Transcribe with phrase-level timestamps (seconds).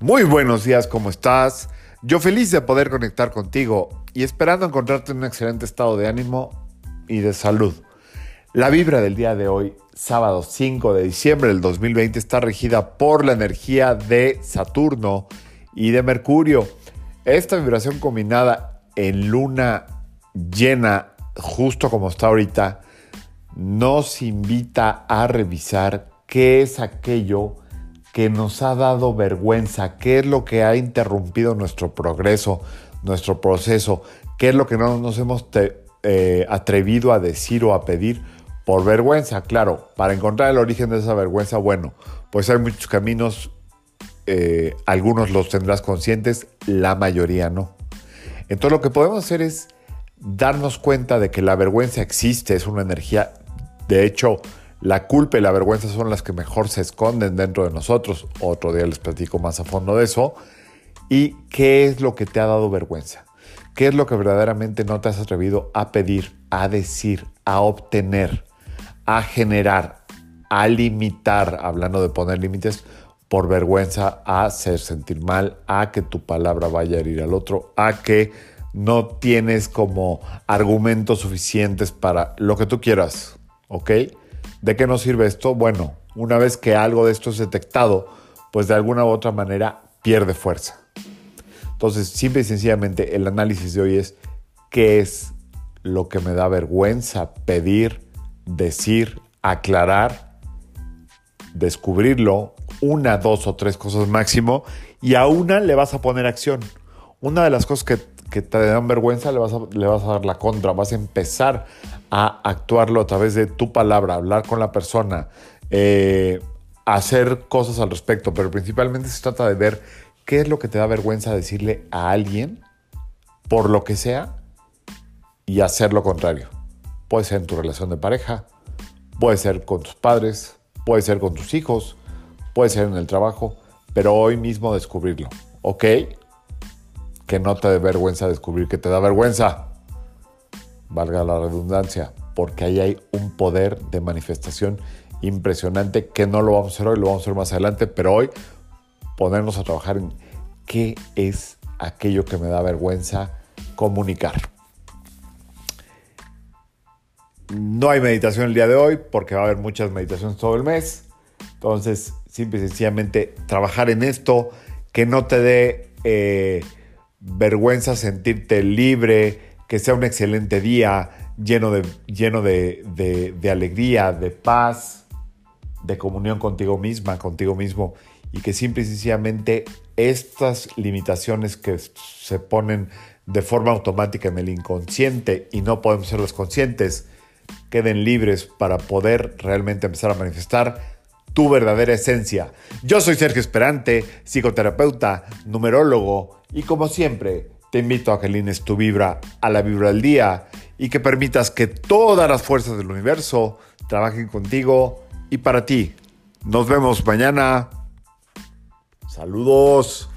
[0.00, 1.70] Muy buenos días, ¿cómo estás?
[2.02, 6.68] Yo feliz de poder conectar contigo y esperando encontrarte en un excelente estado de ánimo
[7.08, 7.74] y de salud.
[8.52, 13.24] La vibra del día de hoy, sábado 5 de diciembre del 2020, está regida por
[13.24, 15.26] la energía de Saturno
[15.74, 16.68] y de Mercurio.
[17.24, 22.82] Esta vibración combinada en luna llena, justo como está ahorita,
[23.56, 27.56] nos invita a revisar qué es aquello
[28.12, 32.62] que nos ha dado vergüenza, qué es lo que ha interrumpido nuestro progreso,
[33.02, 34.02] nuestro proceso,
[34.38, 35.46] qué es lo que no nos hemos
[36.02, 38.22] eh, atrevido a decir o a pedir
[38.64, 39.42] por vergüenza.
[39.42, 41.94] Claro, para encontrar el origen de esa vergüenza, bueno,
[42.30, 43.50] pues hay muchos caminos,
[44.26, 47.76] eh, algunos los tendrás conscientes, la mayoría no.
[48.48, 49.68] Entonces lo que podemos hacer es
[50.16, 53.32] darnos cuenta de que la vergüenza existe, es una energía,
[53.88, 54.40] de hecho,
[54.80, 58.26] la culpa y la vergüenza son las que mejor se esconden dentro de nosotros.
[58.40, 60.34] Otro día les platico más a fondo de eso.
[61.08, 63.24] ¿Y qué es lo que te ha dado vergüenza?
[63.74, 68.44] ¿Qué es lo que verdaderamente no te has atrevido a pedir, a decir, a obtener,
[69.06, 70.04] a generar,
[70.50, 72.84] a limitar, hablando de poner límites,
[73.28, 77.72] por vergüenza, a hacer sentir mal, a que tu palabra vaya a herir al otro,
[77.76, 78.32] a que
[78.72, 83.90] no tienes como argumentos suficientes para lo que tú quieras, ¿ok?
[84.60, 85.54] ¿De qué nos sirve esto?
[85.54, 88.08] Bueno, una vez que algo de esto es detectado,
[88.52, 90.80] pues de alguna u otra manera pierde fuerza.
[91.72, 94.16] Entonces, simple y sencillamente, el análisis de hoy es
[94.70, 95.32] qué es
[95.82, 98.00] lo que me da vergüenza pedir,
[98.46, 100.40] decir, aclarar,
[101.54, 104.64] descubrirlo, una, dos o tres cosas máximo,
[105.00, 106.60] y a una le vas a poner acción.
[107.20, 107.98] Una de las cosas que,
[108.28, 111.66] te dan vergüenza le vas, a, le vas a dar la contra, vas a empezar
[112.10, 115.28] a actuarlo a través de tu palabra, hablar con la persona,
[115.70, 116.40] eh,
[116.84, 119.82] hacer cosas al respecto, pero principalmente se trata de ver
[120.24, 122.62] qué es lo que te da vergüenza decirle a alguien,
[123.48, 124.36] por lo que sea,
[125.46, 126.48] y hacer lo contrario.
[127.08, 128.44] Puede ser en tu relación de pareja,
[129.18, 131.96] puede ser con tus padres, puede ser con tus hijos,
[132.54, 133.56] puede ser en el trabajo,
[133.94, 135.28] pero hoy mismo descubrirlo,
[135.62, 135.84] ¿ok?
[137.28, 139.68] Que no te dé vergüenza descubrir que te da vergüenza
[140.88, 144.80] valga la redundancia, porque ahí hay un poder de manifestación
[145.20, 148.14] impresionante que no lo vamos a hacer hoy, lo vamos a hacer más adelante, pero
[148.14, 148.30] hoy
[149.16, 150.12] ponernos a trabajar en
[150.64, 153.32] qué es aquello que me da vergüenza
[153.74, 154.34] comunicar.
[157.54, 160.62] No hay meditación el día de hoy porque va a haber muchas meditaciones todo el
[160.62, 161.04] mes.
[161.54, 164.50] Entonces, simple y sencillamente trabajar en esto,
[164.92, 166.62] que no te dé eh,
[167.20, 171.10] vergüenza sentirte libre, que sea un excelente día
[171.42, 175.06] lleno de, lleno de, alegría, de paz,
[175.84, 177.94] de comunión contigo misma, contigo mismo,
[178.32, 179.64] y que simple y sencillamente
[179.96, 182.88] estas limitaciones que se ponen
[183.26, 187.06] de forma automática en el inconsciente y no podemos ser los conscientes,
[187.70, 190.97] queden libres para poder realmente empezar a manifestar
[191.32, 192.52] tu verdadera esencia.
[192.82, 198.76] Yo soy Sergio Esperante, psicoterapeuta, numerólogo y como siempre, te invito a que alines tu
[198.76, 203.58] vibra a la vibra del día y que permitas que todas las fuerzas del universo
[203.88, 205.94] trabajen contigo y para ti.
[206.44, 207.68] Nos vemos mañana.
[209.08, 210.08] Saludos.